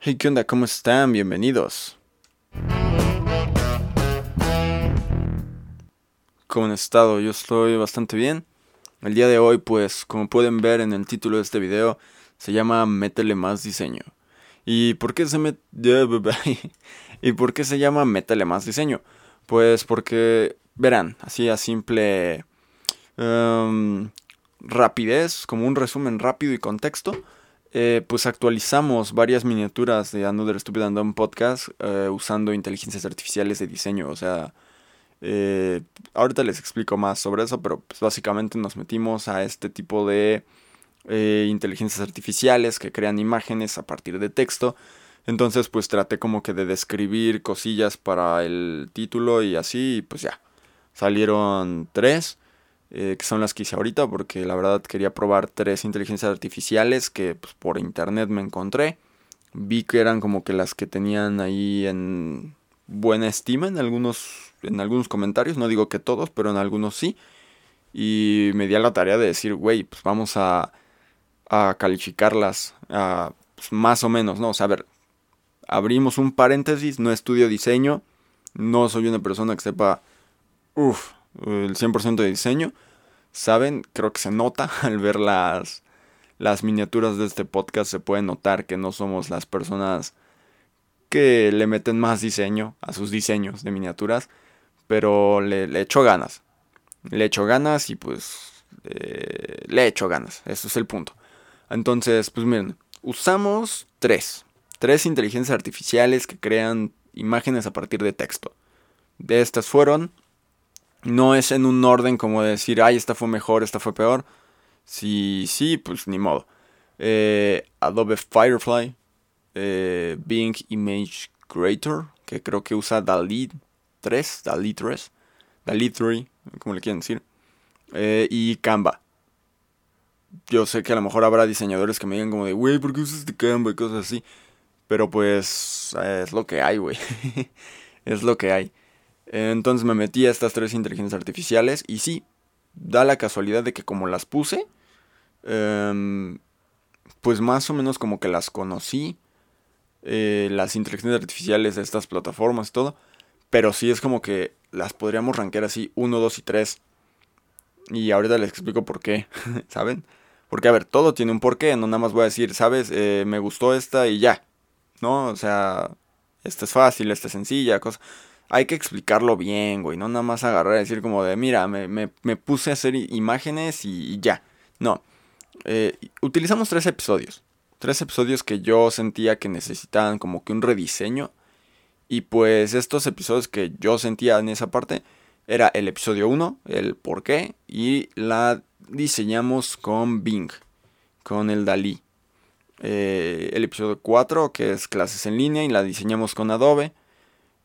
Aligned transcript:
Hey, 0.00 0.14
¿qué 0.14 0.28
onda? 0.28 0.44
¿Cómo 0.44 0.64
están? 0.64 1.10
Bienvenidos. 1.10 1.98
¿Cómo 6.46 6.66
han 6.66 6.72
estado? 6.72 7.18
Yo 7.18 7.32
estoy 7.32 7.76
bastante 7.76 8.16
bien. 8.16 8.44
El 9.02 9.14
día 9.14 9.26
de 9.26 9.40
hoy, 9.40 9.58
pues, 9.58 10.04
como 10.04 10.28
pueden 10.28 10.58
ver 10.58 10.80
en 10.80 10.92
el 10.92 11.04
título 11.04 11.38
de 11.38 11.42
este 11.42 11.58
video, 11.58 11.98
se 12.36 12.52
llama 12.52 12.86
Métele 12.86 13.34
más 13.34 13.64
diseño. 13.64 14.02
¿Y 14.64 14.94
por 14.94 15.14
qué 15.14 15.26
se 15.26 15.38
met... 15.38 15.58
¿Y 17.20 17.32
por 17.32 17.52
qué 17.52 17.64
se 17.64 17.80
llama 17.80 18.04
Métele 18.04 18.44
más 18.44 18.64
diseño? 18.64 19.00
Pues 19.46 19.82
porque, 19.82 20.56
verán, 20.76 21.16
así 21.22 21.48
a 21.48 21.56
simple 21.56 22.44
em, 23.16 24.10
rapidez, 24.60 25.44
como 25.44 25.66
un 25.66 25.74
resumen 25.74 26.20
rápido 26.20 26.52
y 26.52 26.58
contexto, 26.58 27.20
eh, 27.72 28.02
pues 28.06 28.26
actualizamos 28.26 29.12
varias 29.12 29.44
miniaturas 29.44 30.10
de 30.12 30.24
Another 30.24 30.58
Stupid 30.58 30.82
and 30.82 30.96
Dumb 30.96 31.14
Podcast 31.14 31.68
eh, 31.78 32.08
usando 32.10 32.52
inteligencias 32.54 33.04
artificiales 33.04 33.58
de 33.58 33.66
diseño. 33.66 34.08
O 34.08 34.16
sea, 34.16 34.54
eh, 35.20 35.82
ahorita 36.14 36.44
les 36.44 36.58
explico 36.58 36.96
más 36.96 37.18
sobre 37.18 37.42
eso, 37.42 37.60
pero 37.60 37.80
pues 37.80 38.00
básicamente 38.00 38.58
nos 38.58 38.76
metimos 38.76 39.28
a 39.28 39.44
este 39.44 39.68
tipo 39.70 40.06
de 40.06 40.44
inteligencias 41.10 42.00
artificiales 42.06 42.78
que 42.78 42.92
crean 42.92 43.18
imágenes 43.18 43.78
a 43.78 43.86
partir 43.86 44.18
de 44.18 44.28
texto. 44.28 44.76
Entonces 45.26 45.68
pues 45.68 45.88
traté 45.88 46.18
como 46.18 46.42
que 46.42 46.52
de 46.52 46.66
describir 46.66 47.42
cosillas 47.42 47.96
para 47.96 48.44
el 48.44 48.90
título 48.92 49.42
y 49.42 49.56
así, 49.56 50.04
pues 50.06 50.22
ya. 50.22 50.40
Salieron 50.92 51.88
tres. 51.92 52.38
Eh, 52.90 53.16
que 53.18 53.24
son 53.26 53.40
las 53.40 53.52
que 53.52 53.64
hice 53.64 53.76
ahorita, 53.76 54.06
porque 54.06 54.46
la 54.46 54.56
verdad 54.56 54.80
quería 54.80 55.12
probar 55.12 55.48
tres 55.48 55.84
inteligencias 55.84 56.30
artificiales 56.30 57.10
que 57.10 57.34
pues, 57.34 57.54
por 57.54 57.78
internet 57.78 58.30
me 58.30 58.40
encontré. 58.40 58.96
Vi 59.52 59.84
que 59.84 60.00
eran 60.00 60.20
como 60.20 60.42
que 60.42 60.54
las 60.54 60.74
que 60.74 60.86
tenían 60.86 61.40
ahí 61.40 61.86
en 61.86 62.54
buena 62.86 63.28
estima 63.28 63.68
en 63.68 63.78
algunos, 63.78 64.52
en 64.62 64.80
algunos 64.80 65.08
comentarios, 65.08 65.58
no 65.58 65.68
digo 65.68 65.88
que 65.88 65.98
todos, 65.98 66.30
pero 66.30 66.50
en 66.50 66.56
algunos 66.56 66.96
sí. 66.96 67.16
Y 67.92 68.52
me 68.54 68.66
di 68.66 68.74
a 68.74 68.80
la 68.80 68.92
tarea 68.92 69.18
de 69.18 69.26
decir, 69.26 69.54
güey, 69.54 69.84
pues 69.84 70.02
vamos 70.02 70.36
a, 70.36 70.72
a 71.50 71.76
calificarlas 71.78 72.74
a, 72.88 73.32
pues, 73.54 73.70
más 73.72 74.02
o 74.04 74.08
menos, 74.08 74.40
¿no? 74.40 74.50
O 74.50 74.54
sea, 74.54 74.64
a 74.64 74.68
ver, 74.68 74.86
abrimos 75.66 76.16
un 76.18 76.32
paréntesis, 76.32 76.98
no 76.98 77.12
estudio 77.12 77.48
diseño, 77.48 78.02
no 78.54 78.88
soy 78.88 79.08
una 79.08 79.18
persona 79.18 79.54
que 79.54 79.62
sepa, 79.62 80.02
uff, 80.74 81.12
el 81.46 81.76
100% 81.76 82.16
de 82.16 82.28
diseño. 82.28 82.72
Saben, 83.32 83.84
creo 83.92 84.12
que 84.12 84.20
se 84.20 84.30
nota 84.30 84.70
al 84.82 84.98
ver 84.98 85.16
las, 85.16 85.82
las 86.38 86.62
miniaturas 86.62 87.18
de 87.18 87.26
este 87.26 87.44
podcast, 87.44 87.90
se 87.90 88.00
puede 88.00 88.22
notar 88.22 88.66
que 88.66 88.76
no 88.76 88.92
somos 88.92 89.30
las 89.30 89.46
personas 89.46 90.14
que 91.08 91.50
le 91.52 91.66
meten 91.66 91.98
más 91.98 92.20
diseño 92.20 92.76
a 92.80 92.92
sus 92.92 93.10
diseños 93.10 93.62
de 93.62 93.70
miniaturas, 93.70 94.28
pero 94.86 95.40
le, 95.40 95.66
le 95.66 95.80
echo 95.80 96.02
ganas. 96.02 96.42
Le 97.10 97.24
echo 97.24 97.46
ganas 97.46 97.90
y 97.90 97.96
pues 97.96 98.64
eh, 98.84 99.64
le 99.66 99.86
echo 99.86 100.08
ganas, 100.08 100.42
eso 100.44 100.68
es 100.68 100.76
el 100.76 100.86
punto. 100.86 101.14
Entonces, 101.70 102.30
pues 102.30 102.46
miren, 102.46 102.76
usamos 103.02 103.86
tres, 103.98 104.44
tres 104.78 105.06
inteligencias 105.06 105.54
artificiales 105.54 106.26
que 106.26 106.38
crean 106.38 106.92
imágenes 107.14 107.66
a 107.66 107.72
partir 107.72 108.02
de 108.02 108.12
texto. 108.12 108.54
De 109.18 109.40
estas 109.40 109.66
fueron 109.66 110.12
no 111.08 111.34
es 111.34 111.52
en 111.52 111.66
un 111.66 111.84
orden 111.84 112.16
como 112.16 112.42
decir, 112.42 112.82
ay, 112.82 112.96
esta 112.96 113.14
fue 113.14 113.28
mejor, 113.28 113.62
esta 113.62 113.80
fue 113.80 113.94
peor. 113.94 114.24
Si 114.84 115.46
sí, 115.48 115.76
pues 115.76 116.06
ni 116.06 116.18
modo. 116.18 116.46
Eh, 116.98 117.68
Adobe 117.80 118.16
Firefly, 118.16 118.94
eh, 119.54 120.16
Bing 120.24 120.54
Image 120.68 121.30
Creator, 121.46 122.08
que 122.24 122.42
creo 122.42 122.62
que 122.62 122.74
usa 122.74 123.00
DALI 123.00 123.50
3, 124.00 124.42
DALI 124.44 124.74
3, 124.74 125.10
DALI 125.64 125.90
3, 125.90 126.26
como 126.58 126.74
le 126.74 126.80
quieren 126.80 127.00
decir, 127.00 127.22
eh, 127.92 128.26
y 128.30 128.56
Canva. 128.56 129.00
Yo 130.46 130.66
sé 130.66 130.82
que 130.82 130.92
a 130.92 130.96
lo 130.96 131.02
mejor 131.02 131.24
habrá 131.24 131.46
diseñadores 131.46 131.98
que 131.98 132.06
me 132.06 132.16
digan 132.16 132.30
como 132.30 132.46
de, 132.46 132.52
güey, 132.52 132.78
¿por 132.78 132.92
qué 132.92 133.00
usas 133.00 133.20
este 133.20 133.36
Canva 133.36 133.70
y 133.70 133.74
cosas 133.74 134.06
así? 134.06 134.24
Pero 134.86 135.10
pues 135.10 135.94
es 136.02 136.32
lo 136.32 136.46
que 136.46 136.62
hay, 136.62 136.78
güey. 136.78 136.96
es 138.04 138.22
lo 138.22 138.38
que 138.38 138.52
hay. 138.52 138.72
Entonces 139.30 139.84
me 139.84 139.94
metí 139.94 140.26
a 140.26 140.30
estas 140.30 140.52
tres 140.54 140.72
inteligencias 140.72 141.18
artificiales 141.18 141.84
y 141.86 141.98
sí, 141.98 142.24
da 142.74 143.04
la 143.04 143.16
casualidad 143.16 143.62
de 143.62 143.72
que 143.72 143.82
como 143.82 144.06
las 144.06 144.24
puse, 144.24 144.66
em, 145.42 146.38
pues 147.20 147.40
más 147.40 147.68
o 147.70 147.74
menos 147.74 147.98
como 147.98 148.20
que 148.20 148.28
las 148.28 148.50
conocí, 148.50 149.16
eh, 150.02 150.48
las 150.50 150.76
inteligencias 150.76 151.20
artificiales 151.20 151.76
de 151.76 151.82
estas 151.82 152.06
plataformas 152.06 152.68
y 152.68 152.72
todo, 152.72 152.96
pero 153.50 153.72
sí 153.72 153.90
es 153.90 154.00
como 154.00 154.22
que 154.22 154.54
las 154.70 154.92
podríamos 154.94 155.36
rankear 155.36 155.64
así 155.64 155.92
1, 155.94 156.18
2 156.18 156.38
y 156.38 156.42
3. 156.42 156.78
Y 157.90 158.10
ahorita 158.10 158.38
les 158.38 158.50
explico 158.50 158.84
por 158.84 159.00
qué, 159.00 159.26
¿saben? 159.68 160.04
Porque 160.48 160.68
a 160.68 160.72
ver, 160.72 160.84
todo 160.86 161.14
tiene 161.14 161.32
un 161.32 161.40
porqué, 161.40 161.76
no 161.76 161.86
nada 161.86 161.98
más 161.98 162.12
voy 162.12 162.22
a 162.22 162.24
decir, 162.24 162.54
¿sabes? 162.54 162.90
Eh, 162.92 163.24
me 163.26 163.38
gustó 163.38 163.74
esta 163.74 164.06
y 164.08 164.18
ya, 164.20 164.44
¿no? 165.02 165.26
O 165.28 165.36
sea, 165.36 165.90
esta 166.44 166.64
es 166.64 166.72
fácil, 166.72 167.10
esta 167.10 167.26
es 167.28 167.32
sencilla, 167.32 167.80
cosa 167.80 168.00
hay 168.50 168.66
que 168.66 168.74
explicarlo 168.74 169.36
bien, 169.36 169.82
güey. 169.82 169.98
No 169.98 170.08
nada 170.08 170.22
más 170.22 170.44
agarrar 170.44 170.76
y 170.76 170.78
decir 170.78 171.02
como 171.02 171.22
de, 171.24 171.36
mira, 171.36 171.68
me, 171.68 172.08
puse 172.36 172.70
a 172.70 172.72
hacer 172.74 172.94
imágenes 172.94 173.84
y, 173.84 174.18
ya. 174.20 174.42
No. 174.78 175.02
Eh, 175.64 175.96
utilizamos 176.22 176.68
tres 176.68 176.86
episodios. 176.86 177.42
Tres 177.78 178.00
episodios 178.00 178.42
que 178.42 178.60
yo 178.60 178.90
sentía 178.90 179.38
que 179.38 179.48
necesitaban 179.48 180.18
como 180.18 180.44
que 180.44 180.52
un 180.52 180.62
rediseño. 180.62 181.30
Y 182.08 182.22
pues 182.22 182.74
estos 182.74 183.06
episodios 183.06 183.48
que 183.48 183.72
yo 183.78 183.98
sentía 183.98 184.38
en 184.38 184.48
esa 184.48 184.70
parte 184.70 185.02
era 185.46 185.68
el 185.68 185.88
episodio 185.88 186.28
1, 186.28 186.58
el 186.66 186.94
por 186.94 187.22
qué, 187.22 187.54
y 187.66 188.08
la 188.14 188.62
diseñamos 188.88 189.76
con 189.76 190.24
Bing, 190.24 190.50
con 191.22 191.50
el 191.50 191.64
Dalí. 191.64 192.02
Eh, 192.80 193.50
el 193.52 193.64
episodio 193.64 194.00
4, 194.00 194.52
que 194.52 194.72
es 194.72 194.88
clases 194.88 195.26
en 195.26 195.36
línea, 195.36 195.64
y 195.64 195.68
la 195.68 195.82
diseñamos 195.82 196.34
con 196.34 196.50
Adobe. 196.50 196.92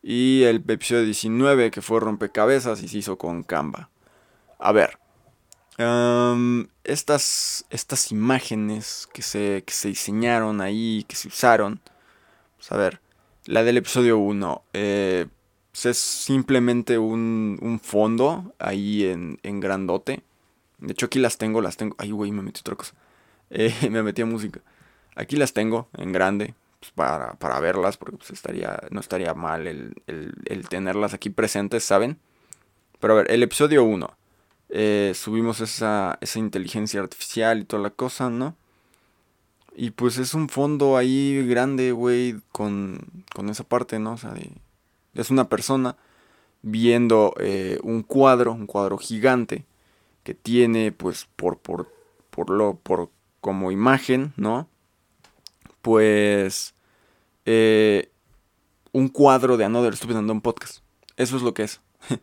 Y 0.06 0.42
el 0.42 0.62
episodio 0.68 1.02
19 1.02 1.70
que 1.70 1.80
fue 1.80 1.98
rompecabezas 1.98 2.82
y 2.82 2.88
se 2.88 2.98
hizo 2.98 3.16
con 3.16 3.42
Canva. 3.42 3.88
A 4.58 4.70
ver. 4.70 4.98
estas, 6.84 7.64
estas 7.70 8.12
imágenes 8.12 9.08
que 9.14 9.22
se, 9.22 9.64
que 9.64 9.72
se 9.72 9.88
diseñaron 9.88 10.60
ahí, 10.60 11.06
que 11.08 11.16
se 11.16 11.28
usaron. 11.28 11.80
Pues 12.58 12.70
a 12.70 12.76
ver. 12.76 13.00
La 13.46 13.64
del 13.64 13.78
episodio 13.78 14.18
1. 14.18 14.62
Eh, 14.74 15.26
es 15.72 15.98
simplemente 15.98 16.98
un, 16.98 17.58
un 17.62 17.80
fondo 17.80 18.52
ahí 18.58 19.06
en, 19.06 19.38
en, 19.42 19.60
grandote. 19.60 20.22
De 20.80 20.92
hecho 20.92 21.06
aquí 21.06 21.18
las 21.18 21.38
tengo, 21.38 21.62
las 21.62 21.78
tengo. 21.78 21.96
Ay, 21.96 22.10
güey, 22.10 22.30
me 22.30 22.42
metí 22.42 22.60
otra 22.60 22.76
cosa. 22.76 22.94
Eh, 23.50 23.88
me 23.90 24.02
metí 24.02 24.20
a 24.20 24.26
música. 24.26 24.60
Aquí 25.14 25.36
las 25.36 25.52
tengo 25.52 25.88
en 25.96 26.12
grande. 26.12 26.54
Pues, 26.94 27.36
para, 27.38 27.60
verlas, 27.60 27.96
porque 27.96 28.16
pues 28.16 28.30
estaría, 28.30 28.78
no 28.90 29.00
estaría 29.00 29.32
mal 29.34 29.66
el, 29.66 30.68
tenerlas 30.68 31.14
aquí 31.14 31.30
presentes, 31.30 31.84
¿saben? 31.84 32.18
Pero 33.00 33.14
a 33.14 33.16
ver, 33.18 33.30
el 33.30 33.42
episodio 33.42 33.84
1. 33.84 34.10
Eh, 34.70 35.12
subimos 35.14 35.60
esa, 35.60 36.18
esa 36.20 36.38
inteligencia 36.38 37.00
artificial 37.00 37.60
y 37.60 37.64
toda 37.64 37.82
la 37.82 37.90
cosa, 37.90 38.28
¿no? 38.28 38.56
Y 39.76 39.92
pues 39.92 40.18
es 40.18 40.34
un 40.34 40.48
fondo 40.48 40.96
ahí 40.96 41.46
grande, 41.46 41.92
güey, 41.92 42.36
con, 42.52 43.24
con 43.34 43.48
esa 43.48 43.64
parte, 43.64 43.98
¿no? 43.98 44.12
O 44.12 44.18
sea, 44.18 44.34
es 45.14 45.30
una 45.30 45.48
persona 45.48 45.96
viendo 46.62 47.34
eh, 47.40 47.78
un 47.82 48.02
cuadro, 48.02 48.52
un 48.52 48.66
cuadro 48.66 48.98
gigante, 48.98 49.64
que 50.22 50.34
tiene, 50.34 50.92
pues, 50.92 51.28
por, 51.36 51.58
por, 51.58 51.90
por 52.30 52.50
lo, 52.50 52.76
por 52.76 53.10
como 53.40 53.70
imagen, 53.70 54.32
¿no? 54.36 54.68
Pues 55.82 56.73
eh, 57.46 58.10
un 58.92 59.08
cuadro 59.08 59.56
de 59.56 59.64
Another 59.64 59.96
Stupid 59.96 60.16
and 60.16 60.28
Dumb 60.28 60.40
Podcast. 60.40 60.78
Eso 61.16 61.36
es 61.36 61.42
lo 61.42 61.54
que 61.54 61.64
es. 61.64 61.80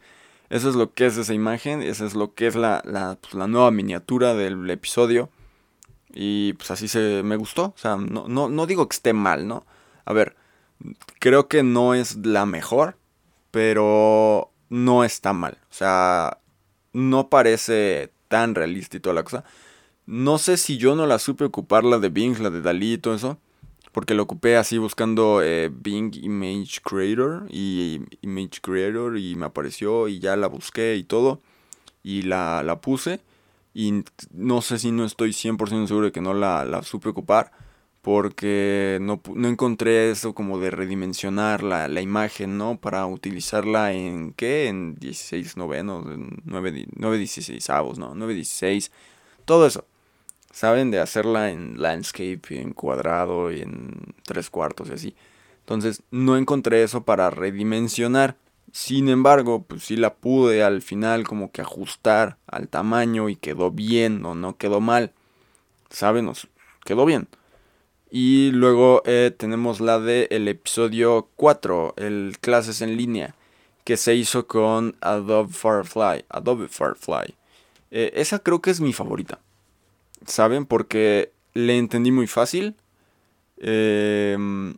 Eso 0.49 0.69
es 0.69 0.75
lo 0.75 0.93
que 0.93 1.05
es 1.05 1.15
esa 1.15 1.33
imagen. 1.33 1.81
Eso 1.81 2.05
es 2.05 2.13
lo 2.13 2.33
que 2.33 2.47
es 2.47 2.55
la, 2.55 2.81
la, 2.85 3.17
pues, 3.21 3.33
la 3.35 3.47
nueva 3.47 3.71
miniatura 3.71 4.33
del 4.33 4.69
episodio. 4.69 5.29
Y 6.13 6.53
pues 6.53 6.71
así 6.71 6.89
se 6.89 7.23
me 7.23 7.37
gustó. 7.37 7.67
O 7.67 7.77
sea, 7.77 7.95
no, 7.95 8.27
no, 8.27 8.49
no 8.49 8.65
digo 8.65 8.89
que 8.89 8.95
esté 8.95 9.13
mal, 9.13 9.47
¿no? 9.47 9.65
A 10.03 10.11
ver, 10.11 10.35
creo 11.19 11.47
que 11.47 11.63
no 11.63 11.93
es 11.93 12.17
la 12.25 12.45
mejor. 12.45 12.97
Pero 13.51 14.51
no 14.67 15.05
está 15.05 15.31
mal. 15.31 15.57
O 15.69 15.73
sea, 15.73 16.39
no 16.91 17.29
parece 17.29 18.11
tan 18.27 18.53
realista 18.53 18.97
y 18.97 18.99
toda 18.99 19.15
la 19.15 19.23
cosa. 19.23 19.45
No 20.05 20.37
sé 20.37 20.57
si 20.57 20.77
yo 20.77 20.95
no 20.95 21.05
la 21.05 21.17
supe 21.17 21.45
ocupar 21.45 21.85
la 21.85 21.97
de 21.97 22.09
Bing, 22.09 22.39
la 22.39 22.49
de 22.49 22.61
Dalí 22.61 22.93
y 22.93 22.97
todo 22.97 23.15
eso 23.15 23.37
porque 23.91 24.13
lo 24.13 24.23
ocupé 24.23 24.57
así 24.57 24.77
buscando 24.77 25.41
eh, 25.41 25.69
Bing 25.73 26.15
Image 26.15 26.81
Creator 26.83 27.45
y 27.49 28.01
Image 28.21 28.61
Creator 28.61 29.17
y 29.17 29.35
me 29.35 29.45
apareció 29.45 30.07
y 30.07 30.19
ya 30.19 30.35
la 30.35 30.47
busqué 30.47 30.95
y 30.95 31.03
todo 31.03 31.41
y 32.03 32.23
la, 32.23 32.63
la 32.63 32.81
puse 32.81 33.21
y 33.73 34.03
no 34.33 34.61
sé 34.61 34.79
si 34.79 34.91
no 34.91 35.05
estoy 35.05 35.31
100% 35.31 35.87
seguro 35.87 36.07
de 36.07 36.11
que 36.11 36.21
no 36.21 36.33
la, 36.33 36.65
la 36.65 36.83
supe 36.83 37.09
ocupar 37.09 37.51
porque 38.01 38.97
no, 39.01 39.21
no, 39.35 39.47
encontré 39.47 40.09
eso 40.11 40.33
como 40.33 40.59
de 40.59 40.71
redimensionar 40.71 41.61
la, 41.61 41.87
la, 41.87 42.01
imagen, 42.01 42.57
¿no? 42.57 42.79
Para 42.79 43.05
utilizarla 43.05 43.93
en, 43.93 44.33
¿qué? 44.33 44.67
En 44.67 44.95
16 44.95 45.55
novenos, 45.57 46.07
en 46.07 46.41
9, 46.45 46.87
9 46.95 47.17
16 47.19 47.69
avos, 47.69 47.99
¿no? 47.99 48.15
9 48.15 48.33
16, 48.33 48.91
todo 49.45 49.67
eso. 49.67 49.85
Saben 50.51 50.91
de 50.91 50.99
hacerla 50.99 51.51
en 51.51 51.81
landscape, 51.81 52.41
en 52.49 52.73
cuadrado 52.73 53.51
y 53.51 53.61
en 53.61 54.13
tres 54.23 54.49
cuartos 54.49 54.89
y 54.89 54.93
así. 54.93 55.15
Entonces 55.59 56.03
no 56.11 56.37
encontré 56.37 56.83
eso 56.83 57.03
para 57.03 57.29
redimensionar. 57.29 58.35
Sin 58.73 59.09
embargo, 59.09 59.63
pues 59.63 59.83
sí 59.83 59.95
la 59.95 60.13
pude 60.15 60.63
al 60.63 60.81
final 60.81 61.27
como 61.27 61.51
que 61.51 61.61
ajustar 61.61 62.37
al 62.47 62.67
tamaño 62.67 63.29
y 63.29 63.35
quedó 63.35 63.71
bien 63.71 64.25
o 64.25 64.35
no 64.35 64.57
quedó 64.57 64.81
mal. 64.81 65.13
¿Saben? 65.89 66.31
Quedó 66.85 67.05
bien. 67.05 67.27
Y 68.09 68.51
luego 68.51 69.01
eh, 69.05 69.33
tenemos 69.37 69.79
la 69.79 69.99
de 69.99 70.27
el 70.31 70.49
episodio 70.49 71.29
4, 71.37 71.93
el 71.95 72.37
clases 72.41 72.81
en 72.81 72.97
línea, 72.97 73.35
que 73.85 73.95
se 73.95 74.15
hizo 74.15 74.47
con 74.47 74.97
Adobe 74.99 75.53
Firefly. 75.53 76.25
Adobe 76.29 76.67
Firefly. 76.67 77.35
Eh, 77.91 78.11
esa 78.15 78.39
creo 78.39 78.61
que 78.61 78.71
es 78.71 78.81
mi 78.81 78.91
favorita. 78.91 79.39
¿Saben? 80.25 80.65
Porque 80.65 81.31
le 81.53 81.77
entendí 81.77 82.11
muy 82.11 82.27
fácil. 82.27 82.75
Em, 83.57 84.75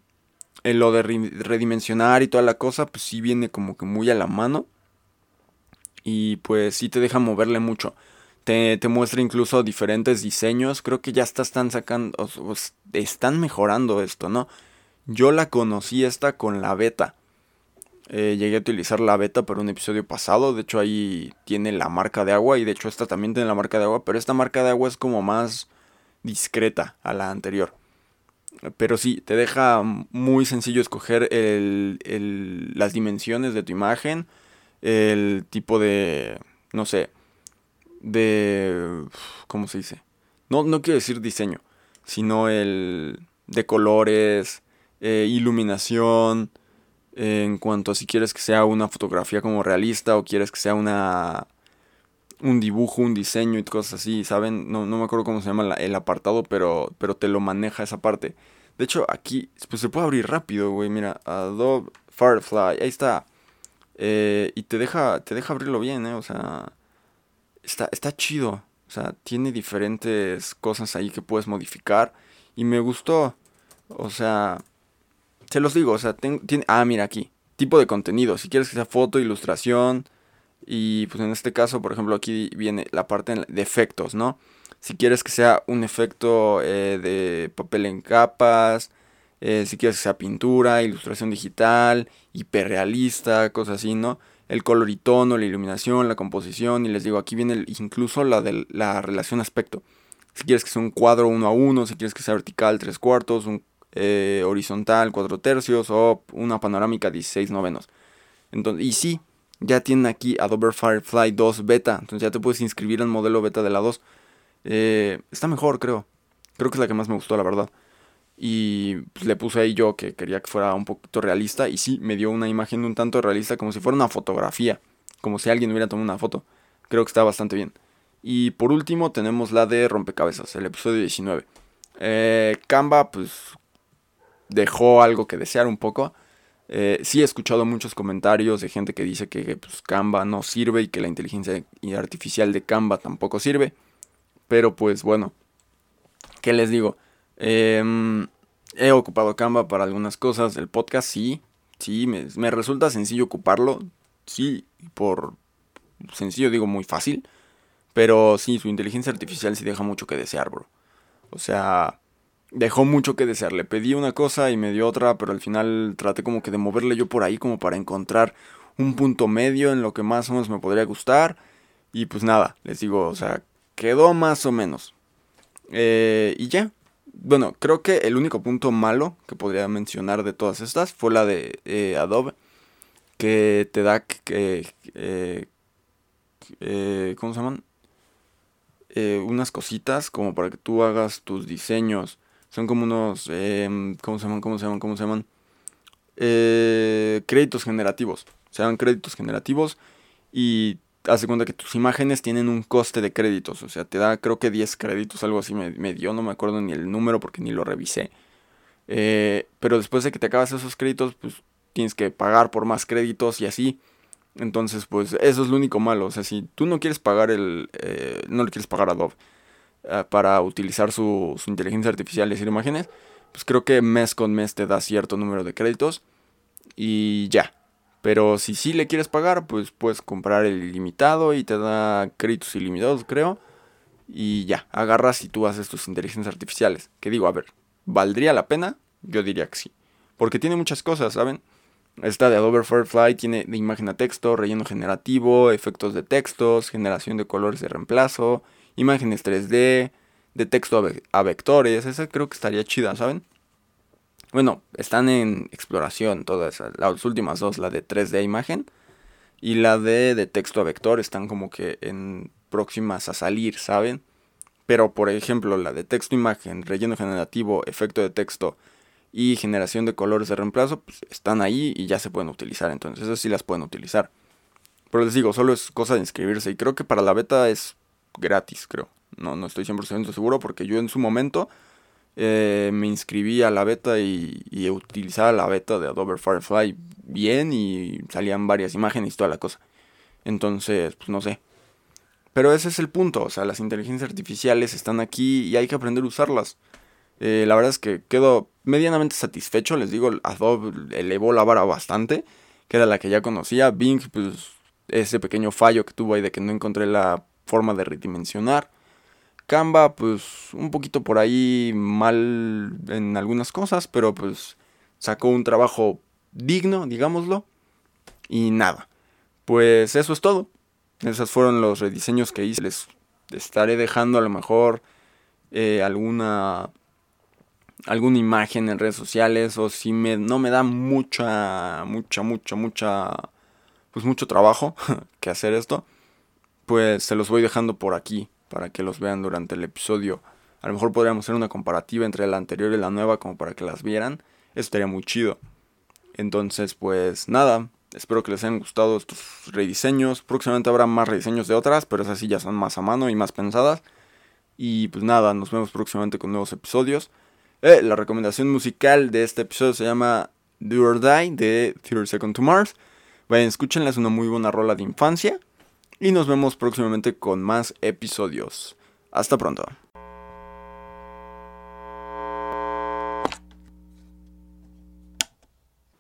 en 0.64 0.80
lo 0.80 0.92
de 0.92 1.04
redimensionar 1.04 2.24
y 2.24 2.28
toda 2.28 2.44
la 2.44 2.56
cosa, 2.56 2.86
pues 2.86 3.04
sí 3.04 3.22
viene 3.22 3.50
como 3.50 3.78
que 3.78 3.86
muy 3.86 4.10
a 4.10 4.16
la 4.16 4.28
mano. 4.28 4.66
Y 6.04 6.38
pues 6.38 6.76
sí 6.76 6.90
te 6.90 7.00
deja 7.00 7.20
moverle 7.20 7.60
mucho. 7.60 7.96
Te, 8.44 8.78
muestra 8.90 9.22
incluso 9.22 9.64
diferentes 9.64 10.22
diseños. 10.22 10.82
Creo 10.82 11.02
que 11.02 11.14
ya 11.14 11.24
están 11.24 11.72
sacando, 11.72 12.30
están 12.94 13.40
mejorando 13.40 14.02
esto, 14.02 14.30
¿no? 14.30 14.48
Yo 15.06 15.32
la 15.32 15.50
conocí 15.50 16.04
esta 16.04 16.38
con 16.38 16.62
la 16.62 16.76
beta. 16.76 17.16
Eh, 18.16 18.38
llegué 18.38 18.58
a 18.58 18.60
utilizar 18.60 19.00
la 19.00 19.18
beta 19.18 19.44
para 19.44 19.60
un 19.60 19.70
episodio 19.70 20.06
pasado. 20.06 20.54
De 20.54 20.62
hecho, 20.62 20.80
ahí 20.80 21.34
tiene 21.46 21.72
la 21.72 21.90
marca 21.90 22.26
de 22.26 22.32
agua. 22.32 22.60
Y 22.60 22.66
de 22.66 22.72
hecho, 22.72 22.88
esta 22.88 23.08
también 23.08 23.34
tiene 23.34 23.48
la 23.48 23.56
marca 23.56 23.80
de 23.80 23.86
agua. 23.86 24.06
Pero 24.06 24.20
esta 24.20 24.34
marca 24.34 24.64
de 24.64 24.70
agua 24.70 24.88
es 24.88 24.98
como 24.98 25.22
más 25.22 25.68
discreta 26.22 26.96
a 27.02 27.14
la 27.14 27.32
anterior. 27.32 27.74
Pero 28.78 28.98
sí, 28.98 29.22
te 29.26 29.36
deja 29.36 29.82
muy 30.12 30.46
sencillo 30.46 30.80
escoger 30.80 31.28
las 32.76 32.94
dimensiones 32.94 33.56
de 33.56 33.64
tu 33.64 33.72
imagen. 33.72 34.28
El 34.82 35.46
tipo 35.50 35.80
de. 35.80 36.40
No 36.72 36.86
sé 36.86 37.10
de... 38.04 39.06
¿Cómo 39.48 39.68
se 39.68 39.80
dice? 39.80 40.04
No, 40.50 40.64
no 40.64 40.84
quiero 40.84 40.96
decir 40.96 41.22
diseño, 41.22 41.62
sino 42.04 42.50
el 42.50 43.20
de 43.48 43.66
colores, 43.66 44.62
eh, 45.02 45.26
iluminación, 45.28 46.52
en 47.16 47.58
cuanto 47.58 47.92
a 47.92 47.96
si 47.96 48.06
quieres 48.06 48.34
que 48.34 48.42
sea 48.42 48.66
una 48.66 48.88
fotografía 48.88 49.42
como 49.42 49.64
realista 49.64 50.18
o 50.18 50.24
quieres 50.24 50.52
que 50.52 50.60
sea 50.60 50.76
una 50.76 51.48
un 52.42 52.60
dibujo, 52.60 53.02
un 53.02 53.14
diseño 53.14 53.58
y 53.58 53.64
cosas 53.64 54.02
así, 54.02 54.24
¿saben? 54.26 54.72
No, 54.72 54.86
no 54.86 54.98
me 54.98 55.06
acuerdo 55.06 55.24
cómo 55.24 55.42
se 55.42 55.48
llama 55.48 55.74
el 55.76 55.96
apartado, 55.96 56.44
pero, 56.44 56.94
pero 56.98 57.16
te 57.16 57.30
lo 57.30 57.40
maneja 57.40 57.84
esa 57.84 58.02
parte. 58.02 58.36
De 58.78 58.84
hecho, 58.86 59.06
aquí 59.10 59.50
pues 59.70 59.82
se 59.82 59.90
puede 59.90 60.06
abrir 60.06 60.28
rápido, 60.28 60.72
güey. 60.72 60.90
Mira, 60.90 61.22
Adobe 61.26 61.90
Firefly, 62.10 62.82
ahí 62.82 62.90
está. 62.90 63.26
Eh, 63.96 64.52
y 64.56 64.64
te 64.64 64.78
deja, 64.78 65.22
te 65.22 65.36
deja 65.36 65.54
abrirlo 65.54 65.80
bien, 65.80 66.06
¿eh? 66.06 66.16
O 66.16 66.22
sea, 66.22 66.74
está, 67.64 67.90
está 67.92 68.16
chido. 68.16 68.64
O 68.88 68.92
sea, 68.92 69.14
tiene 69.24 69.52
diferentes 69.52 70.56
cosas 70.56 70.96
ahí 70.96 71.10
que 71.10 71.22
puedes 71.22 71.48
modificar. 71.48 72.14
Y 72.56 72.66
me 72.66 72.80
gustó. 72.80 73.36
O 73.90 74.10
sea, 74.10 74.60
se 75.54 75.60
los 75.60 75.74
digo. 75.74 75.92
O 75.92 75.98
sea, 75.98 76.14
tiene... 76.14 76.66
Ah, 76.68 76.84
mira 76.84 77.04
aquí. 77.04 77.32
Tipo 77.56 77.78
de 77.80 77.88
contenido. 77.88 78.38
Si 78.38 78.50
quieres 78.50 78.70
que 78.70 78.76
sea 78.76 78.86
foto, 78.86 79.20
ilustración. 79.20 80.06
Y 80.66 81.08
pues 81.08 81.22
en 81.22 81.32
este 81.32 81.54
caso, 81.54 81.82
por 81.82 81.94
ejemplo, 81.94 82.16
aquí 82.16 82.50
viene 82.56 82.88
la 82.92 83.08
parte 83.08 83.46
de 83.48 83.62
efectos, 83.62 84.16
¿no? 84.16 84.40
Si 84.80 84.96
quieres 84.96 85.24
que 85.24 85.32
sea 85.32 85.64
un 85.68 85.84
efecto 85.84 86.62
eh, 86.62 87.00
de 87.02 87.52
papel 87.54 87.86
en 87.86 88.02
capas. 88.02 88.90
Eh, 89.42 89.66
si 89.68 89.78
quieres 89.78 89.98
que 89.98 90.04
sea 90.04 90.18
pintura, 90.18 90.84
ilustración 90.84 91.30
digital, 91.30 92.10
hiperrealista, 92.34 93.52
cosas 93.52 93.76
así, 93.76 93.94
¿no? 93.94 94.20
el 94.50 94.64
color 94.64 94.90
y 94.90 94.98
tono, 94.98 95.38
la 95.38 95.46
iluminación, 95.46 96.08
la 96.08 96.16
composición. 96.16 96.86
Y 96.86 96.90
les 96.90 97.04
digo, 97.04 97.18
aquí 97.18 97.36
viene 97.36 97.66
incluso 97.80 98.24
la 98.24 98.42
de 98.42 98.66
la 98.70 99.02
relación 99.02 99.42
aspecto. 99.42 99.84
Si 100.34 100.44
quieres 100.46 100.64
que 100.64 100.70
sea 100.70 100.82
un 100.82 100.92
cuadro 100.92 101.28
uno 101.28 101.48
a 101.48 101.52
uno, 101.52 101.86
si 101.86 101.96
quieres 101.96 102.14
que 102.14 102.24
sea 102.24 102.34
vertical 102.34 102.80
tres 102.80 103.00
cuartos, 103.00 103.46
un 103.46 103.64
eh, 103.94 104.44
horizontal 104.46 105.12
cuatro 105.12 105.40
tercios 105.40 105.90
o 105.90 106.24
una 106.34 106.60
panorámica 106.60 107.12
16 107.12 107.52
novenos. 107.52 107.90
Entonces, 108.52 108.86
y 108.86 108.92
sí, 108.92 109.20
ya 109.60 109.82
tienen 109.82 110.06
aquí 110.06 110.36
Adobe 110.40 110.72
Firefly 110.72 111.32
2 111.32 111.66
beta. 111.66 111.98
Entonces 112.02 112.22
ya 112.22 112.32
te 112.32 112.40
puedes 112.40 112.62
inscribir 112.62 113.02
en 113.02 113.10
modelo 113.10 113.42
beta 113.42 113.64
de 113.64 113.70
la 113.70 113.80
2. 113.80 114.02
Eh, 114.66 115.22
está 115.32 115.48
mejor, 115.48 115.80
creo. 115.80 116.06
Creo 116.58 116.70
que 116.70 116.78
es 116.78 116.80
la 116.80 116.88
que 116.88 116.94
más 116.94 117.10
me 117.10 117.16
gustó, 117.16 117.38
la 117.38 117.44
verdad. 117.44 117.70
Y 118.38 118.96
pues, 119.14 119.26
le 119.26 119.36
puse 119.36 119.60
ahí 119.60 119.74
yo 119.74 119.96
que 119.96 120.16
quería 120.16 120.42
que 120.42 120.52
fuera 120.52 120.74
un 120.74 120.86
poquito 120.86 121.22
realista. 121.22 121.70
Y 121.70 121.78
sí, 121.78 122.00
me 122.02 122.16
dio 122.16 122.30
una 122.32 122.48
imagen 122.48 122.86
un 122.86 122.96
tanto 122.96 123.22
realista, 123.22 123.58
como 123.58 123.72
si 123.72 123.80
fuera 123.80 123.96
una 123.96 124.10
fotografía. 124.10 124.80
Como 125.22 125.40
si 125.40 125.50
alguien 125.50 125.72
hubiera 125.72 125.88
tomado 125.88 126.04
una 126.04 126.18
foto. 126.18 126.44
Creo 126.90 127.06
que 127.06 127.10
está 127.10 127.24
bastante 127.24 127.56
bien. 127.56 127.74
Y 128.22 128.52
por 128.52 128.72
último 128.72 129.12
tenemos 129.12 129.52
la 129.52 129.66
de 129.66 129.88
Rompecabezas, 129.88 130.56
el 130.56 130.66
episodio 130.66 131.00
19. 131.00 131.46
Eh, 132.00 132.58
Canva, 132.68 133.12
pues, 133.12 133.32
dejó 134.50 135.02
algo 135.02 135.28
que 135.28 135.38
desear 135.38 135.68
un 135.68 135.78
poco. 135.78 136.14
Eh, 136.70 137.00
sí 137.04 137.22
he 137.22 137.24
escuchado 137.24 137.66
muchos 137.66 137.94
comentarios 137.94 138.62
de 138.62 138.70
gente 138.70 138.94
que 138.94 139.04
dice 139.04 139.28
que 139.28 139.58
pues, 139.58 139.82
Canva 139.82 140.26
no 140.26 140.44
sirve 140.44 140.82
y 140.82 140.88
que 140.88 141.02
la 141.02 141.08
inteligencia 141.08 141.64
artificial 141.98 142.54
de 142.54 142.64
Canva 142.64 142.98
tampoco 142.98 143.40
sirve. 143.40 143.74
Pero 144.48 144.76
pues 144.76 145.04
bueno, 145.04 145.34
¿qué 146.42 146.54
les 146.54 146.70
digo? 146.70 146.98
Em, 147.38 148.28
he 148.76 148.92
ocupado 148.92 149.36
Canva 149.36 149.68
para 149.68 149.84
algunas 149.84 150.18
cosas. 150.18 150.58
El 150.58 150.68
podcast 150.68 151.08
sí, 151.10 151.42
sí, 151.80 152.08
me, 152.08 152.52
resulta 152.52 152.90
sencillo 152.90 153.26
ocuparlo. 153.26 153.80
Sí, 154.26 154.66
por 154.94 155.36
sencillo 156.14 156.50
digo 156.50 156.68
muy 156.68 156.84
fácil. 156.84 157.28
Pero 157.94 158.38
sí, 158.38 158.60
su 158.60 158.68
inteligencia 158.68 159.12
artificial 159.12 159.56
sí 159.56 159.64
deja 159.64 159.84
mucho 159.84 160.08
que 160.08 160.18
desear, 160.18 160.50
bro. 160.50 160.68
O 161.30 161.40
sea, 161.40 162.00
dejó 162.54 162.86
mucho 162.86 163.16
que 163.16 163.26
desear. 163.26 163.54
Le 163.54 163.66
pedí 163.66 163.94
una 163.94 164.14
cosa 164.14 164.52
y 164.52 164.58
me 164.58 164.72
dio 164.72 164.88
otra, 164.88 165.18
pero 165.18 165.32
al 165.32 165.42
final 165.42 165.96
traté 165.98 166.24
como 166.24 166.42
que 166.42 166.52
de 166.52 166.58
moverle 166.58 166.96
yo 166.96 167.08
por 167.08 167.24
ahí 167.24 167.38
como 167.38 167.60
para 167.60 167.78
encontrar 167.78 168.34
un 168.78 168.96
punto 168.96 169.28
medio 169.28 169.72
en 169.72 169.82
lo 169.82 169.94
que 169.94 170.04
más 170.04 170.30
o 170.30 170.34
menos 170.34 170.50
me 170.50 170.60
podría 170.60 170.86
gustar. 170.86 171.38
Y 171.92 172.06
pues 172.08 172.24
nada, 172.24 172.56
les 172.64 172.80
digo, 172.80 173.08
o 173.08 173.16
sea, 173.16 173.44
quedó 173.76 174.14
más 174.14 174.46
o 174.46 174.52
menos. 174.52 174.94
Eh, 175.72 176.36
y 176.38 176.48
ya, 176.48 176.72
bueno, 177.14 177.56
creo 177.60 177.82
que 177.82 177.98
el 178.00 178.18
único 178.18 178.42
punto 178.44 178.72
malo 178.72 179.16
que 179.28 179.36
podría 179.36 179.68
mencionar 179.68 180.24
de 180.24 180.34
todas 180.34 180.62
estas 180.62 180.94
fue 180.94 181.12
la 181.12 181.26
de 181.26 181.60
eh, 181.66 181.96
Adobe, 181.98 182.34
que 183.18 183.70
te 183.72 183.84
da 183.84 184.02
que... 184.02 184.68
Eh, 184.96 185.48
eh, 186.60 187.16
¿Cómo 187.20 187.34
se 187.34 187.40
llaman? 187.40 187.64
unas 189.26 189.50
cositas 189.50 190.12
como 190.12 190.36
para 190.36 190.52
que 190.52 190.58
tú 190.58 190.84
hagas 190.84 191.24
tus 191.24 191.48
diseños. 191.48 192.20
Son 192.54 192.68
como 192.68 192.84
unos... 192.84 193.28
Em, 193.32 193.96
¿Cómo 193.96 194.20
se 194.20 194.26
llaman? 194.26 194.40
¿Cómo 194.40 194.60
se 194.60 194.66
llaman? 194.66 194.80
¿Cómo 194.80 194.96
se 194.96 195.04
llaman? 195.04 195.26
créditos 196.16 197.64
generativos. 197.64 198.28
Se 198.52 198.62
llaman 198.62 198.78
créditos 198.78 199.16
generativos 199.16 199.80
y 200.32 200.78
hace 201.08 201.26
cuenta 201.26 201.46
que 201.46 201.54
tus 201.54 201.74
imágenes 201.74 202.22
tienen 202.22 202.50
un 202.50 202.62
coste 202.62 203.02
de 203.02 203.12
créditos. 203.12 203.64
O 203.64 203.70
sea, 203.70 203.86
te 203.86 203.98
da 203.98 204.18
creo 204.18 204.38
que 204.38 204.52
10 204.52 204.78
créditos, 204.78 205.24
algo 205.24 205.40
así 205.40 205.56
me, 205.56 205.94
dio, 205.96 206.14
no 206.14 206.22
me 206.22 206.32
acuerdo 206.32 206.62
ni 206.62 206.74
el 206.74 206.92
número 206.92 207.20
porque 207.20 207.42
ni 207.42 207.52
lo 207.52 207.64
revisé. 207.64 208.12
Eh, 208.88 209.48
pero 209.60 209.78
después 209.78 210.04
de 210.04 210.12
que 210.12 210.20
te 210.20 210.28
acabas 210.28 210.52
esos 210.52 210.76
créditos, 210.76 211.16
pues 211.16 211.42
tienes 211.74 211.96
que 211.96 212.12
pagar 212.12 212.52
por 212.52 212.66
más 212.66 212.86
créditos 212.86 213.42
y 213.42 213.48
así. 213.48 213.80
Entonces, 214.36 214.86
pues 214.86 215.18
eso 215.22 215.42
es 215.42 215.50
lo 215.50 215.58
único 215.58 215.80
malo. 215.80 216.06
O 216.06 216.12
sea, 216.12 216.24
si 216.24 216.48
tú 216.54 216.68
no 216.68 216.80
quieres 216.80 217.00
pagar 217.00 217.32
el... 217.32 217.72
Eh, 217.74 218.22
no 218.30 218.44
le 218.44 218.52
quieres 218.52 218.68
pagar 218.68 218.90
a 218.90 218.92
Adobe 218.92 219.16
eh, 219.84 220.04
para 220.10 220.40
utilizar 220.42 220.92
su, 220.92 221.36
su 221.38 221.50
inteligencia 221.50 221.90
artificial 221.90 222.32
y 222.32 222.36
hacer 222.36 222.48
imágenes, 222.48 222.90
pues 223.32 223.46
creo 223.46 223.66
que 223.66 223.82
mes 223.82 224.16
con 224.16 224.34
mes 224.34 224.56
te 224.56 224.68
da 224.68 224.82
cierto 224.82 225.18
número 225.18 225.44
de 225.44 225.54
créditos. 225.54 226.02
Y 226.76 227.28
ya, 227.30 227.54
pero 228.04 228.38
si 228.38 228.54
sí 228.54 228.74
le 228.74 228.88
quieres 228.88 229.08
pagar, 229.08 229.48
pues 229.48 229.72
puedes 229.72 230.02
comprar 230.02 230.46
el 230.46 230.62
ilimitado 230.62 231.34
y 231.34 231.46
te 231.46 231.58
da 231.58 232.10
créditos 232.18 232.54
ilimitados, 232.56 233.06
creo. 233.06 233.40
Y 234.10 234.46
ya, 234.46 234.68
agarras 234.72 235.24
y 235.24 235.30
tú 235.30 235.48
haces 235.48 235.70
tus 235.70 235.88
inteligencias 235.88 236.34
artificiales. 236.34 236.90
Que 237.00 237.10
digo, 237.10 237.28
a 237.28 237.32
ver, 237.32 237.46
¿valdría 237.86 238.34
la 238.34 238.48
pena? 238.48 238.78
Yo 239.04 239.24
diría 239.24 239.48
que 239.48 239.58
sí. 239.58 239.72
Porque 240.18 240.38
tiene 240.38 240.58
muchas 240.58 240.84
cosas, 240.84 241.14
¿saben? 241.14 241.42
Esta 242.02 242.30
de 242.30 242.36
Adobe 242.36 242.64
Firefly 242.64 243.16
tiene 243.16 243.46
de 243.48 243.56
imagen 243.58 243.88
a 243.88 243.96
texto, 243.96 244.36
relleno 244.36 244.66
generativo, 244.66 245.52
efectos 245.52 245.94
de 245.94 246.04
textos, 246.04 246.70
generación 246.70 247.18
de 247.18 247.26
colores 247.26 247.62
de 247.62 247.70
reemplazo, 247.70 248.44
imágenes 248.76 249.24
3D, 249.24 249.92
de 250.34 250.46
texto 250.46 250.90
a, 251.12 251.24
vectores. 251.24 251.86
Esa 251.86 252.08
creo 252.08 252.30
que 252.30 252.36
estaría 252.36 252.64
chida, 252.64 252.96
¿saben? 252.96 253.24
Bueno, 254.32 254.62
están 254.78 255.10
en 255.10 255.50
exploración 255.52 256.26
todas, 256.26 256.62
las 256.78 257.06
últimas 257.06 257.40
dos, 257.40 257.58
la 257.60 257.70
de 257.70 257.88
3D 257.88 258.24
imagen 258.24 258.66
y 259.42 259.56
la 259.56 259.78
de, 259.78 260.16
de 260.16 260.26
texto 260.26 260.62
a 260.62 260.64
vector, 260.64 261.00
están 261.00 261.28
como 261.28 261.50
que 261.50 261.78
en 261.82 262.32
próximas 262.50 263.10
a 263.10 263.14
salir, 263.14 263.60
¿saben? 263.60 264.02
Pero 264.66 264.94
por 264.94 265.10
ejemplo, 265.10 265.58
la 265.58 265.74
de 265.74 265.84
texto 265.84 266.16
imagen, 266.16 266.64
relleno 266.64 266.96
generativo, 266.96 267.64
efecto 267.68 268.02
de 268.02 268.10
texto 268.10 268.58
y 269.12 269.36
generación 269.36 269.86
de 269.86 269.94
colores 269.94 270.30
de 270.30 270.36
reemplazo, 270.36 270.80
pues 270.80 271.02
están 271.10 271.42
ahí 271.42 271.74
y 271.76 271.86
ya 271.86 272.00
se 272.00 272.10
pueden 272.10 272.30
utilizar, 272.30 272.72
entonces 272.72 273.04
esas 273.04 273.20
sí 273.20 273.30
las 273.30 273.44
pueden 273.44 273.62
utilizar. 273.62 274.10
Pero 274.90 275.06
les 275.06 275.14
digo, 275.14 275.34
solo 275.34 275.54
es 275.54 275.70
cosa 275.72 275.96
de 275.96 276.00
inscribirse 276.00 276.50
y 276.50 276.56
creo 276.56 276.74
que 276.74 276.84
para 276.84 277.02
la 277.02 277.14
beta 277.14 277.50
es 277.50 277.76
gratis, 278.18 278.68
creo. 278.68 278.90
No, 279.18 279.36
no 279.36 279.48
estoy 279.48 279.66
100% 279.66 280.12
seguro 280.12 280.40
porque 280.40 280.66
yo 280.66 280.80
en 280.80 280.90
su 280.90 281.00
momento 281.00 281.50
eh, 282.16 282.72
me 282.74 282.88
inscribí 282.88 283.42
a 283.42 283.52
la 283.52 283.64
beta 283.64 284.00
y, 284.00 284.44
y 284.50 284.70
utilizaba 284.70 285.32
la 285.32 285.48
beta 285.48 285.80
de 285.80 285.88
Adobe 285.88 286.18
Firefly 286.18 286.76
bien 287.04 287.54
y 287.54 288.00
salían 288.10 288.48
varias 288.48 288.74
imágenes 288.76 289.14
y 289.14 289.18
toda 289.18 289.30
la 289.30 289.38
cosa. 289.38 289.60
Entonces, 290.26 290.96
pues 290.96 291.10
no 291.10 291.22
sé. 291.22 291.40
Pero 292.34 292.54
ese 292.54 292.70
es 292.70 292.80
el 292.80 292.90
punto, 292.90 293.24
o 293.24 293.30
sea, 293.30 293.46
las 293.46 293.60
inteligencias 293.60 294.10
artificiales 294.10 294.74
están 294.74 295.00
aquí 295.00 295.44
y 295.44 295.56
hay 295.56 295.68
que 295.68 295.76
aprender 295.76 296.04
a 296.04 296.08
usarlas. 296.08 296.58
Eh, 297.20 297.46
la 297.48 297.56
verdad 297.56 297.70
es 297.70 297.80
que 297.80 298.02
quedo 298.08 298.50
medianamente 298.64 299.16
satisfecho, 299.16 299.78
les 299.78 299.92
digo, 299.92 300.12
Adobe 300.24 300.98
elevó 300.98 301.32
la 301.32 301.44
vara 301.44 301.64
bastante, 301.64 302.26
que 302.68 302.78
era 302.78 302.88
la 302.88 302.98
que 302.98 303.10
ya 303.10 303.22
conocía. 303.22 303.70
Bing, 303.70 304.02
pues 304.12 304.54
ese 304.88 305.20
pequeño 305.20 305.52
fallo 305.52 305.86
que 305.86 305.94
tuvo 305.94 306.16
ahí 306.16 306.22
de 306.22 306.32
que 306.32 306.42
no 306.42 306.52
encontré 306.52 306.88
la 306.88 307.24
forma 307.46 307.74
de 307.74 307.84
redimensionar. 307.84 308.70
Canva, 309.48 309.96
pues 309.96 310.54
un 310.54 310.72
poquito 310.72 311.04
por 311.04 311.18
ahí 311.18 311.72
mal 311.76 312.78
en 312.88 313.18
algunas 313.18 313.52
cosas, 313.52 313.88
pero 313.88 314.16
pues 314.16 314.58
sacó 315.00 315.30
un 315.30 315.44
trabajo 315.44 316.00
digno, 316.32 316.88
digámoslo. 316.88 317.46
Y 318.30 318.52
nada, 318.52 318.88
pues 319.46 319.96
eso 319.96 320.14
es 320.14 320.22
todo. 320.22 320.50
Esos 321.02 321.30
fueron 321.30 321.62
los 321.62 321.80
rediseños 321.80 322.32
que 322.32 322.46
hice. 322.46 322.62
Les 322.62 322.88
estaré 323.32 323.76
dejando 323.76 324.18
a 324.18 324.22
lo 324.22 324.30
mejor 324.30 324.82
eh, 325.52 325.84
alguna 325.84 326.70
alguna 327.86 328.18
imagen 328.18 328.70
en 328.70 328.80
redes 328.80 328.96
sociales 328.96 329.58
o 329.58 329.70
si 329.70 329.92
me, 329.94 330.18
no 330.18 330.40
me 330.40 330.50
da 330.50 330.64
mucha, 330.64 331.84
mucha, 331.86 332.24
mucha, 332.24 332.56
mucha, 332.56 333.12
pues 333.92 334.06
mucho 334.06 334.28
trabajo 334.28 334.76
que 335.20 335.30
hacer 335.30 335.54
esto, 335.54 335.86
pues 336.66 337.04
se 337.04 337.16
los 337.16 337.30
voy 337.30 337.42
dejando 337.42 337.78
por 337.78 337.94
aquí 337.94 338.30
para 338.50 338.70
que 338.70 338.84
los 338.84 339.00
vean 339.00 339.22
durante 339.22 339.56
el 339.56 339.64
episodio. 339.64 340.22
A 340.62 340.68
lo 340.68 340.74
mejor 340.74 340.92
podríamos 340.92 341.26
hacer 341.26 341.36
una 341.36 341.50
comparativa 341.50 342.06
entre 342.06 342.28
la 342.28 342.38
anterior 342.38 342.72
y 342.74 342.78
la 342.78 342.90
nueva 342.90 343.18
como 343.20 343.38
para 343.38 343.54
que 343.54 343.66
las 343.66 343.84
vieran. 343.84 344.24
Eso 344.54 344.62
estaría 344.62 344.88
muy 344.88 345.04
chido. 345.04 345.40
Entonces, 346.16 346.76
pues 346.76 347.28
nada, 347.28 347.70
espero 347.94 348.24
que 348.24 348.32
les 348.32 348.44
hayan 348.44 348.60
gustado 348.60 348.98
estos 348.98 349.52
rediseños. 349.52 350.22
Próximamente 350.22 350.70
habrá 350.70 350.86
más 350.86 351.08
rediseños 351.08 351.48
de 351.48 351.56
otras, 351.56 351.86
pero 351.86 352.04
esas 352.04 352.20
sí 352.20 352.28
ya 352.28 352.40
son 352.40 352.56
más 352.56 352.78
a 352.78 352.82
mano 352.82 353.10
y 353.10 353.16
más 353.16 353.32
pensadas. 353.32 353.84
Y 354.58 354.88
pues 354.90 355.04
nada, 355.04 355.34
nos 355.34 355.52
vemos 355.52 355.72
próximamente 355.72 356.20
con 356.20 356.32
nuevos 356.32 356.54
episodios. 356.54 357.10
Eh, 357.62 357.82
la 357.82 357.96
recomendación 357.96 358.52
musical 358.52 359.10
de 359.10 359.24
este 359.24 359.44
episodio 359.44 359.74
se 359.74 359.84
llama 359.84 360.30
Do 360.60 360.84
or 360.84 361.00
Die 361.00 361.32
de 361.32 361.76
Theater 361.82 362.08
Second 362.08 362.36
to 362.36 362.42
Mars. 362.42 362.76
Vayan, 363.30 363.48
escúchenla, 363.48 363.90
es 363.90 363.98
una 363.98 364.10
muy 364.10 364.28
buena 364.28 364.52
rola 364.52 364.76
de 364.76 364.84
infancia. 364.84 365.40
Y 366.04 366.12
nos 366.12 366.28
vemos 366.28 366.58
próximamente 366.58 367.16
con 367.16 367.42
más 367.42 367.74
episodios. 367.80 368.76
Hasta 369.10 369.38
pronto. 369.38 369.64